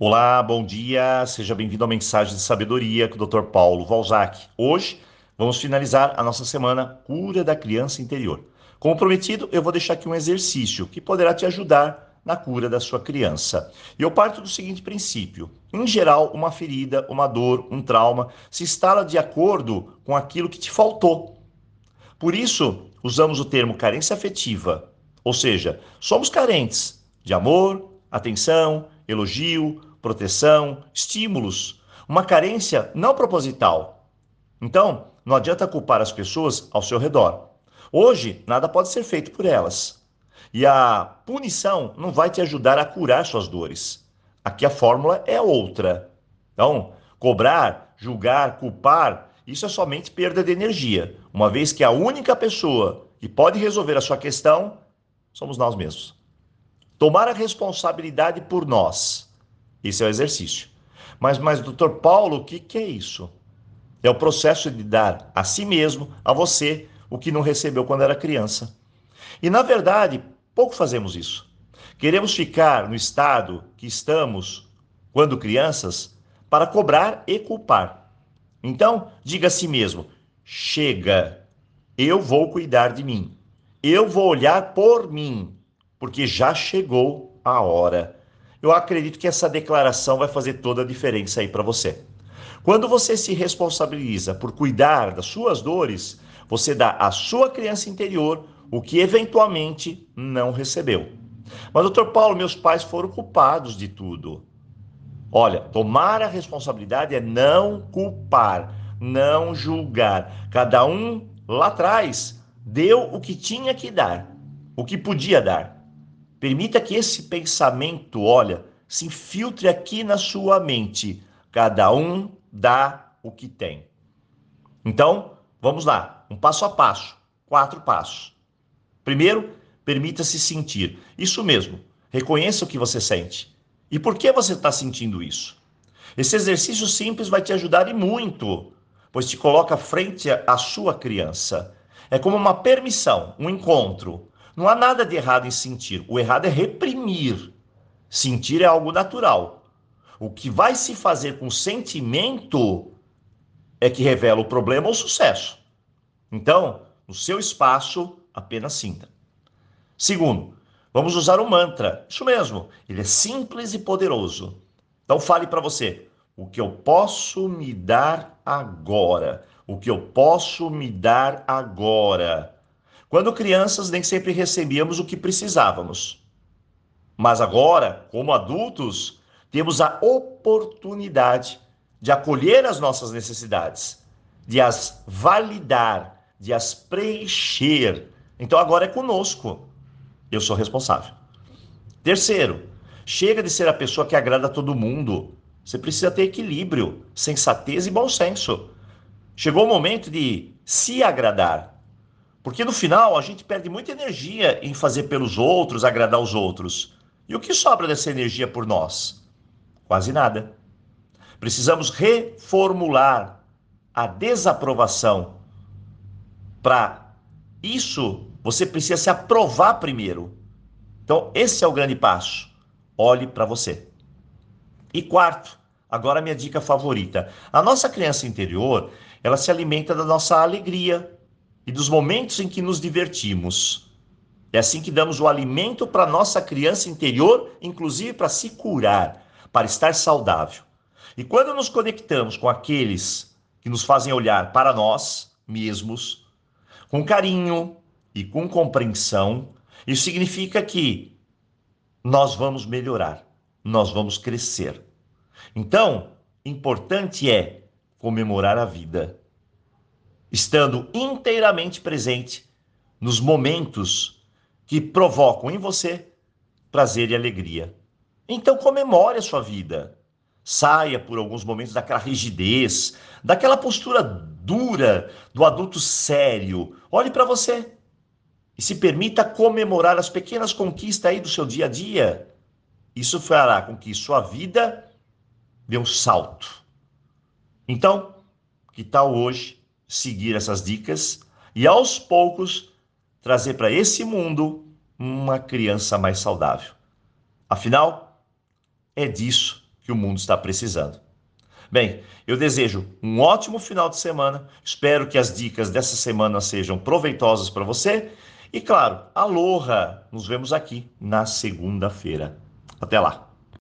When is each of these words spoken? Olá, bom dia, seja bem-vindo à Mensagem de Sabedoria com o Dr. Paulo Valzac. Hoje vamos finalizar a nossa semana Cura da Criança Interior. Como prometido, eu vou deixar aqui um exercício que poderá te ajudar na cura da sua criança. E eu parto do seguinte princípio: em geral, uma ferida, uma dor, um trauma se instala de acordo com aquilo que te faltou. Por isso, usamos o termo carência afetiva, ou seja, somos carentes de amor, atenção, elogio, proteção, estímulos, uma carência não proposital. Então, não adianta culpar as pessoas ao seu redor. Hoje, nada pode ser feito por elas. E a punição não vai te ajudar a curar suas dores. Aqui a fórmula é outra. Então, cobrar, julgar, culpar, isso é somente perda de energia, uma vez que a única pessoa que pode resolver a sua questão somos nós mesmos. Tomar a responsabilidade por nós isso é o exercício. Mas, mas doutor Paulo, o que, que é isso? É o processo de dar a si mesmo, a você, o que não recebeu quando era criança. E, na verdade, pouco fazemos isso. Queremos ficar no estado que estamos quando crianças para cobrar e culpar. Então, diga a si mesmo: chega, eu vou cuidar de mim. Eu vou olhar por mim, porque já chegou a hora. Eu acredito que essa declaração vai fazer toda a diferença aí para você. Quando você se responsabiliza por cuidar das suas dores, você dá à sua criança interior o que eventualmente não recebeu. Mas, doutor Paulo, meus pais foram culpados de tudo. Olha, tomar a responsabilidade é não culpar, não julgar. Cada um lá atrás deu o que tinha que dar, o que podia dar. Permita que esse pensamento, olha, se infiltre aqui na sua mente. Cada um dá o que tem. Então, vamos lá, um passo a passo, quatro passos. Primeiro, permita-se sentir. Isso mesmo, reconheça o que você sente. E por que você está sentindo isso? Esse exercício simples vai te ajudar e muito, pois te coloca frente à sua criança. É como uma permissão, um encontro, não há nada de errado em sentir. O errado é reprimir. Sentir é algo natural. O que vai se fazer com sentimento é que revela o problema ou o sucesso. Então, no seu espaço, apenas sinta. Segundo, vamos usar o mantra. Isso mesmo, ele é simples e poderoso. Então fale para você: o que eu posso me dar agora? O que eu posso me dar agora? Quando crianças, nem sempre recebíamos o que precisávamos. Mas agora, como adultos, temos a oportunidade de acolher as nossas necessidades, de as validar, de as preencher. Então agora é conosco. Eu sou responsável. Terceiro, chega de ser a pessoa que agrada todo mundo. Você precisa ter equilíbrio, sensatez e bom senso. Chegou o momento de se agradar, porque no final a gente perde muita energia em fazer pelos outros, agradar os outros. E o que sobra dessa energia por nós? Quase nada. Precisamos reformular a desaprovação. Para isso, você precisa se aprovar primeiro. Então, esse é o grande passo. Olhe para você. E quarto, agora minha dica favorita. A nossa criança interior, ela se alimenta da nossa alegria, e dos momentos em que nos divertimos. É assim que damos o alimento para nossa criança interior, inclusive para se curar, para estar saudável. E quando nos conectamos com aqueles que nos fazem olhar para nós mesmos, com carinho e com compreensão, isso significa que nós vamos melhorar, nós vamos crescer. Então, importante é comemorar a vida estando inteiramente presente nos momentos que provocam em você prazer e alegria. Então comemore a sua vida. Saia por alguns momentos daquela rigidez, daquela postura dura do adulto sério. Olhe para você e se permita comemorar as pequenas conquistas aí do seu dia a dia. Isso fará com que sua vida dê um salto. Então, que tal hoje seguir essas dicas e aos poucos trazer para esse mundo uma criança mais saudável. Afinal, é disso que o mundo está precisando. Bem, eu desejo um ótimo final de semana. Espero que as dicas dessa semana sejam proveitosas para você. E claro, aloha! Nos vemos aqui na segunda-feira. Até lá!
Olá, 0.00 0.40
bom 0.44 0.64
dia, 0.64 1.26
seja 1.26 1.56
bem-vindo 1.56 1.82
à 1.82 1.86
Mensagem 1.88 2.32
de 2.36 2.40
Sabedoria 2.40 3.08
com 3.08 3.20
o 3.20 3.26
Dr. 3.26 3.42
Paulo 3.50 3.84
Valzac. 3.84 4.46
Hoje 4.56 5.00
vamos 5.36 5.60
finalizar 5.60 6.14
a 6.16 6.22
nossa 6.22 6.44
semana 6.44 7.00
Cura 7.02 7.42
da 7.42 7.56
Criança 7.56 8.00
Interior. 8.00 8.44
Como 8.78 8.96
prometido, 8.96 9.48
eu 9.50 9.60
vou 9.60 9.72
deixar 9.72 9.94
aqui 9.94 10.08
um 10.08 10.14
exercício 10.14 10.86
que 10.86 11.00
poderá 11.00 11.34
te 11.34 11.44
ajudar 11.44 12.20
na 12.24 12.36
cura 12.36 12.68
da 12.68 12.78
sua 12.78 13.00
criança. 13.00 13.72
E 13.98 14.02
eu 14.04 14.10
parto 14.12 14.40
do 14.40 14.46
seguinte 14.46 14.82
princípio: 14.82 15.50
em 15.72 15.84
geral, 15.84 16.30
uma 16.32 16.52
ferida, 16.52 17.04
uma 17.10 17.26
dor, 17.26 17.66
um 17.68 17.82
trauma 17.82 18.28
se 18.52 18.62
instala 18.62 19.04
de 19.04 19.18
acordo 19.18 19.94
com 20.04 20.14
aquilo 20.14 20.48
que 20.48 20.60
te 20.60 20.70
faltou. 20.70 21.42
Por 22.20 22.36
isso, 22.36 22.86
usamos 23.02 23.40
o 23.40 23.44
termo 23.44 23.74
carência 23.74 24.14
afetiva, 24.14 24.92
ou 25.24 25.32
seja, 25.32 25.80
somos 25.98 26.28
carentes 26.28 27.04
de 27.24 27.34
amor, 27.34 27.94
atenção, 28.12 28.86
elogio, 29.08 29.87
proteção, 30.00 30.84
estímulos, 30.92 31.80
uma 32.08 32.24
carência 32.24 32.90
não 32.94 33.14
proposital. 33.14 34.08
Então, 34.60 35.08
não 35.24 35.36
adianta 35.36 35.68
culpar 35.68 36.00
as 36.00 36.10
pessoas 36.10 36.68
ao 36.72 36.82
seu 36.82 36.98
redor. 36.98 37.48
Hoje, 37.92 38.42
nada 38.46 38.68
pode 38.68 38.88
ser 38.88 39.02
feito 39.02 39.30
por 39.30 39.44
elas. 39.44 40.02
E 40.52 40.64
a 40.64 41.04
punição 41.26 41.94
não 41.98 42.10
vai 42.10 42.30
te 42.30 42.40
ajudar 42.40 42.78
a 42.78 42.84
curar 42.84 43.26
suas 43.26 43.48
dores. 43.48 44.04
Aqui 44.44 44.64
a 44.64 44.70
fórmula 44.70 45.22
é 45.26 45.40
outra. 45.40 46.10
Então, 46.54 46.92
cobrar, 47.18 47.94
julgar, 47.98 48.58
culpar, 48.58 49.30
isso 49.46 49.66
é 49.66 49.68
somente 49.68 50.10
perda 50.10 50.42
de 50.42 50.52
energia, 50.52 51.16
uma 51.32 51.50
vez 51.50 51.72
que 51.72 51.84
a 51.84 51.90
única 51.90 52.34
pessoa 52.34 53.08
que 53.18 53.28
pode 53.28 53.58
resolver 53.58 53.96
a 53.96 54.00
sua 54.00 54.16
questão 54.16 54.78
somos 55.32 55.58
nós 55.58 55.74
mesmos. 55.74 56.14
Tomar 56.98 57.28
a 57.28 57.32
responsabilidade 57.32 58.40
por 58.42 58.66
nós 58.66 59.27
isso 59.82 60.02
é 60.02 60.06
o 60.06 60.10
exercício. 60.10 60.68
Mas, 61.20 61.38
mas 61.38 61.60
doutor 61.60 61.96
Paulo, 61.96 62.38
o 62.38 62.44
que, 62.44 62.60
que 62.60 62.78
é 62.78 62.86
isso? 62.86 63.30
É 64.02 64.10
o 64.10 64.14
processo 64.14 64.70
de 64.70 64.84
dar 64.84 65.30
a 65.34 65.42
si 65.42 65.64
mesmo, 65.64 66.14
a 66.24 66.32
você, 66.32 66.88
o 67.10 67.18
que 67.18 67.32
não 67.32 67.40
recebeu 67.40 67.84
quando 67.84 68.02
era 68.02 68.14
criança. 68.14 68.76
E, 69.42 69.50
na 69.50 69.62
verdade, 69.62 70.22
pouco 70.54 70.74
fazemos 70.74 71.16
isso. 71.16 71.48
Queremos 71.98 72.34
ficar 72.34 72.88
no 72.88 72.94
estado 72.94 73.64
que 73.76 73.86
estamos 73.86 74.68
quando 75.12 75.38
crianças 75.38 76.16
para 76.48 76.66
cobrar 76.66 77.24
e 77.26 77.38
culpar. 77.38 78.12
Então, 78.62 79.10
diga 79.24 79.48
a 79.48 79.50
si 79.50 79.66
mesmo: 79.66 80.06
chega, 80.44 81.46
eu 81.96 82.20
vou 82.20 82.50
cuidar 82.50 82.92
de 82.92 83.02
mim. 83.02 83.36
Eu 83.82 84.08
vou 84.08 84.28
olhar 84.28 84.74
por 84.74 85.10
mim, 85.10 85.56
porque 85.98 86.26
já 86.26 86.54
chegou 86.54 87.40
a 87.44 87.60
hora. 87.60 88.17
Eu 88.60 88.72
acredito 88.72 89.18
que 89.18 89.28
essa 89.28 89.48
declaração 89.48 90.18
vai 90.18 90.26
fazer 90.26 90.54
toda 90.54 90.82
a 90.82 90.84
diferença 90.84 91.40
aí 91.40 91.48
para 91.48 91.62
você. 91.62 92.04
Quando 92.62 92.88
você 92.88 93.16
se 93.16 93.32
responsabiliza 93.32 94.34
por 94.34 94.52
cuidar 94.52 95.12
das 95.12 95.26
suas 95.26 95.62
dores, 95.62 96.20
você 96.48 96.74
dá 96.74 96.90
à 96.90 97.10
sua 97.10 97.50
criança 97.50 97.88
interior 97.88 98.46
o 98.70 98.82
que 98.82 98.98
eventualmente 98.98 100.06
não 100.16 100.50
recebeu. 100.50 101.08
Mas, 101.72 101.82
doutor 101.84 102.06
Paulo, 102.06 102.36
meus 102.36 102.54
pais 102.54 102.82
foram 102.82 103.08
culpados 103.08 103.76
de 103.76 103.88
tudo. 103.88 104.44
Olha, 105.30 105.60
tomar 105.60 106.20
a 106.20 106.26
responsabilidade 106.26 107.14
é 107.14 107.20
não 107.20 107.82
culpar, 107.92 108.74
não 109.00 109.54
julgar. 109.54 110.48
Cada 110.50 110.84
um 110.84 111.28
lá 111.46 111.68
atrás 111.68 112.42
deu 112.56 113.02
o 113.14 113.20
que 113.20 113.34
tinha 113.36 113.72
que 113.72 113.90
dar, 113.90 114.34
o 114.76 114.84
que 114.84 114.98
podia 114.98 115.40
dar. 115.40 115.77
Permita 116.40 116.80
que 116.80 116.94
esse 116.94 117.24
pensamento, 117.24 118.22
olha, 118.22 118.64
se 118.86 119.06
infiltre 119.06 119.68
aqui 119.68 120.02
na 120.02 120.16
sua 120.16 120.60
mente. 120.60 121.22
Cada 121.50 121.92
um 121.92 122.30
dá 122.52 123.12
o 123.22 123.30
que 123.30 123.48
tem. 123.48 123.86
Então, 124.84 125.38
vamos 125.60 125.84
lá, 125.84 126.24
um 126.30 126.36
passo 126.36 126.64
a 126.64 126.70
passo, 126.70 127.16
quatro 127.46 127.80
passos. 127.80 128.34
Primeiro, 129.04 129.50
permita-se 129.84 130.38
sentir. 130.38 130.98
Isso 131.16 131.42
mesmo, 131.42 131.80
reconheça 132.10 132.64
o 132.64 132.68
que 132.68 132.78
você 132.78 133.00
sente. 133.00 133.56
E 133.90 133.98
por 133.98 134.16
que 134.16 134.30
você 134.32 134.52
está 134.52 134.70
sentindo 134.70 135.22
isso? 135.22 135.60
Esse 136.16 136.36
exercício 136.36 136.86
simples 136.86 137.28
vai 137.28 137.42
te 137.42 137.52
ajudar 137.52 137.88
e 137.88 137.94
muito, 137.94 138.72
pois 139.10 139.28
te 139.28 139.36
coloca 139.36 139.76
frente 139.76 140.30
à 140.30 140.56
sua 140.56 140.94
criança. 140.94 141.74
É 142.10 142.18
como 142.18 142.36
uma 142.36 142.54
permissão, 142.54 143.34
um 143.38 143.50
encontro, 143.50 144.27
não 144.58 144.68
há 144.68 144.74
nada 144.74 145.06
de 145.06 145.14
errado 145.14 145.46
em 145.46 145.52
sentir. 145.52 146.04
O 146.08 146.18
errado 146.18 146.46
é 146.46 146.48
reprimir. 146.48 147.54
Sentir 148.10 148.60
é 148.60 148.64
algo 148.64 148.90
natural. 148.90 149.62
O 150.18 150.28
que 150.28 150.50
vai 150.50 150.74
se 150.74 150.96
fazer 150.96 151.38
com 151.38 151.48
sentimento 151.48 152.90
é 153.80 153.88
que 153.88 154.02
revela 154.02 154.40
o 154.40 154.46
problema 154.46 154.88
ou 154.88 154.92
o 154.92 154.96
sucesso. 154.96 155.60
Então, 156.32 156.82
no 157.06 157.14
seu 157.14 157.38
espaço, 157.38 158.18
apenas 158.34 158.72
sinta. 158.72 159.08
Segundo, 159.96 160.56
vamos 160.92 161.14
usar 161.14 161.38
o 161.38 161.48
mantra. 161.48 162.04
Isso 162.08 162.24
mesmo, 162.24 162.68
ele 162.88 163.02
é 163.02 163.04
simples 163.04 163.74
e 163.74 163.78
poderoso. 163.78 164.60
Então 165.04 165.20
fale 165.20 165.46
para 165.46 165.60
você: 165.60 166.08
o 166.36 166.48
que 166.48 166.60
eu 166.60 166.72
posso 166.72 167.48
me 167.48 167.72
dar 167.72 168.40
agora? 168.44 169.46
O 169.68 169.78
que 169.78 169.88
eu 169.88 170.08
posso 170.08 170.68
me 170.68 170.90
dar 170.90 171.44
agora? 171.46 172.57
Quando 173.08 173.32
crianças, 173.32 173.90
nem 173.90 174.02
sempre 174.02 174.32
recebíamos 174.32 174.98
o 174.98 175.04
que 175.04 175.16
precisávamos. 175.16 176.22
Mas 177.16 177.40
agora, 177.40 178.06
como 178.10 178.32
adultos, 178.32 179.18
temos 179.50 179.80
a 179.80 179.98
oportunidade 180.02 181.58
de 182.00 182.12
acolher 182.12 182.64
as 182.66 182.78
nossas 182.78 183.10
necessidades, 183.10 183.98
de 184.46 184.60
as 184.60 185.02
validar, 185.06 186.22
de 186.38 186.52
as 186.52 186.74
preencher. 186.74 188.08
Então 188.38 188.58
agora 188.58 188.84
é 188.84 188.88
conosco. 188.88 189.68
Eu 190.30 190.40
sou 190.40 190.54
responsável. 190.54 191.12
Terceiro, 192.02 192.68
chega 193.04 193.42
de 193.42 193.50
ser 193.50 193.66
a 193.68 193.72
pessoa 193.72 194.06
que 194.06 194.14
agrada 194.14 194.48
todo 194.48 194.74
mundo. 194.74 195.34
Você 195.64 195.78
precisa 195.78 196.10
ter 196.10 196.22
equilíbrio, 196.22 197.04
sensatez 197.14 197.86
e 197.86 197.90
bom 197.90 198.08
senso. 198.08 198.70
Chegou 199.34 199.64
o 199.64 199.68
momento 199.68 200.10
de 200.10 200.52
se 200.64 201.02
agradar, 201.02 201.77
porque 202.48 202.64
no 202.64 202.72
final 202.72 203.14
a 203.14 203.20
gente 203.20 203.44
perde 203.44 203.68
muita 203.68 203.92
energia 203.92 204.58
em 204.66 204.72
fazer 204.72 205.02
pelos 205.02 205.36
outros, 205.36 205.84
agradar 205.84 206.18
os 206.18 206.34
outros. 206.34 206.94
E 207.28 207.36
o 207.36 207.40
que 207.40 207.52
sobra 207.52 207.86
dessa 207.86 208.10
energia 208.10 208.48
por 208.48 208.64
nós? 208.64 209.22
Quase 209.84 210.14
nada. 210.14 210.56
Precisamos 211.38 211.90
reformular 211.90 213.44
a 213.92 214.06
desaprovação. 214.06 215.34
Para 216.62 217.12
isso, 217.62 218.26
você 218.42 218.64
precisa 218.64 218.96
se 218.96 219.10
aprovar 219.10 219.74
primeiro. 219.74 220.34
Então, 221.04 221.30
esse 221.34 221.62
é 221.62 221.66
o 221.66 221.72
grande 221.72 221.96
passo. 221.96 222.50
Olhe 222.96 223.26
para 223.26 223.44
você. 223.44 223.90
E 224.94 225.02
quarto, 225.02 225.60
agora 225.90 226.22
minha 226.22 226.34
dica 226.34 226.62
favorita. 226.62 227.30
A 227.52 227.60
nossa 227.60 227.90
criança 227.90 228.26
interior, 228.26 228.90
ela 229.22 229.36
se 229.36 229.50
alimenta 229.50 229.94
da 229.94 230.06
nossa 230.06 230.40
alegria, 230.40 231.17
e 231.68 231.70
dos 231.70 231.90
momentos 231.90 232.40
em 232.40 232.48
que 232.48 232.62
nos 232.62 232.80
divertimos. 232.80 233.92
É 234.50 234.58
assim 234.58 234.80
que 234.80 234.90
damos 234.90 235.20
o 235.20 235.28
alimento 235.28 235.86
para 235.86 236.06
nossa 236.06 236.40
criança 236.40 236.88
interior, 236.88 237.58
inclusive 237.60 238.14
para 238.14 238.30
se 238.30 238.48
curar, 238.48 239.22
para 239.52 239.66
estar 239.66 239.94
saudável. 239.94 240.62
E 241.14 241.22
quando 241.22 241.52
nos 241.52 241.68
conectamos 241.68 242.38
com 242.38 242.48
aqueles 242.48 243.36
que 243.60 243.68
nos 243.68 243.84
fazem 243.84 244.14
olhar 244.14 244.50
para 244.50 244.72
nós 244.72 245.30
mesmos, 245.46 246.26
com 246.88 247.04
carinho 247.04 247.76
e 248.14 248.24
com 248.24 248.48
compreensão, 248.48 249.50
isso 249.86 250.04
significa 250.04 250.62
que 250.62 251.20
nós 252.02 252.34
vamos 252.34 252.64
melhorar, 252.64 253.28
nós 253.62 253.90
vamos 253.90 254.16
crescer. 254.16 254.82
Então, 255.54 256.12
importante 256.46 257.30
é 257.30 257.64
comemorar 257.98 258.56
a 258.56 258.64
vida 258.64 259.20
estando 260.30 260.88
inteiramente 260.92 261.80
presente 261.80 262.48
nos 263.00 263.20
momentos 263.20 264.22
que 264.66 264.80
provocam 264.80 265.50
em 265.50 265.58
você 265.58 266.06
prazer 266.70 267.10
e 267.10 267.14
alegria. 267.14 267.74
Então 268.28 268.56
comemore 268.56 269.18
a 269.18 269.22
sua 269.22 269.40
vida. 269.40 269.98
Saia 270.44 270.98
por 270.98 271.18
alguns 271.18 271.44
momentos 271.44 271.74
daquela 271.74 271.98
rigidez, 271.98 272.96
daquela 273.22 273.56
postura 273.56 274.02
dura 274.02 275.10
do 275.34 275.44
adulto 275.44 275.78
sério. 275.78 276.76
Olhe 276.90 277.10
para 277.10 277.24
você 277.24 277.72
e 278.56 278.62
se 278.62 278.76
permita 278.76 279.24
comemorar 279.24 279.98
as 279.98 280.08
pequenas 280.08 280.52
conquistas 280.52 281.10
aí 281.10 281.20
do 281.20 281.28
seu 281.28 281.44
dia 281.44 281.66
a 281.66 281.68
dia. 281.68 282.34
Isso 282.96 283.20
fará 283.20 283.62
com 283.62 283.76
que 283.76 283.94
sua 283.94 284.20
vida 284.20 284.90
dê 285.66 285.76
um 285.76 285.84
salto. 285.84 286.64
Então, 287.66 288.14
que 288.72 288.82
tal 288.82 289.14
hoje 289.14 289.57
seguir 289.88 290.36
essas 290.36 290.62
dicas 290.62 291.20
e 291.54 291.66
aos 291.66 291.98
poucos 291.98 292.72
trazer 293.22 293.54
para 293.54 293.70
esse 293.70 294.04
mundo 294.04 294.64
uma 294.98 295.38
criança 295.38 295.96
mais 295.96 296.18
saudável. 296.18 296.72
Afinal, 297.48 298.22
é 298.94 299.08
disso 299.08 299.64
que 299.80 299.90
o 299.90 299.96
mundo 299.96 300.18
está 300.18 300.36
precisando. 300.36 301.00
Bem, 301.70 302.02
eu 302.26 302.36
desejo 302.36 302.86
um 303.02 303.20
ótimo 303.20 303.58
final 303.58 303.88
de 303.88 303.96
semana. 303.96 304.48
Espero 304.64 305.06
que 305.06 305.18
as 305.18 305.34
dicas 305.34 305.70
dessa 305.70 305.96
semana 305.96 306.40
sejam 306.40 306.78
proveitosas 306.78 307.50
para 307.50 307.64
você. 307.64 308.10
E 308.52 308.60
claro, 308.60 309.00
aloha! 309.14 310.02
Nos 310.10 310.26
vemos 310.26 310.52
aqui 310.52 310.90
na 311.00 311.26
segunda-feira. 311.26 312.38
Até 312.80 312.98
lá! 312.98 313.27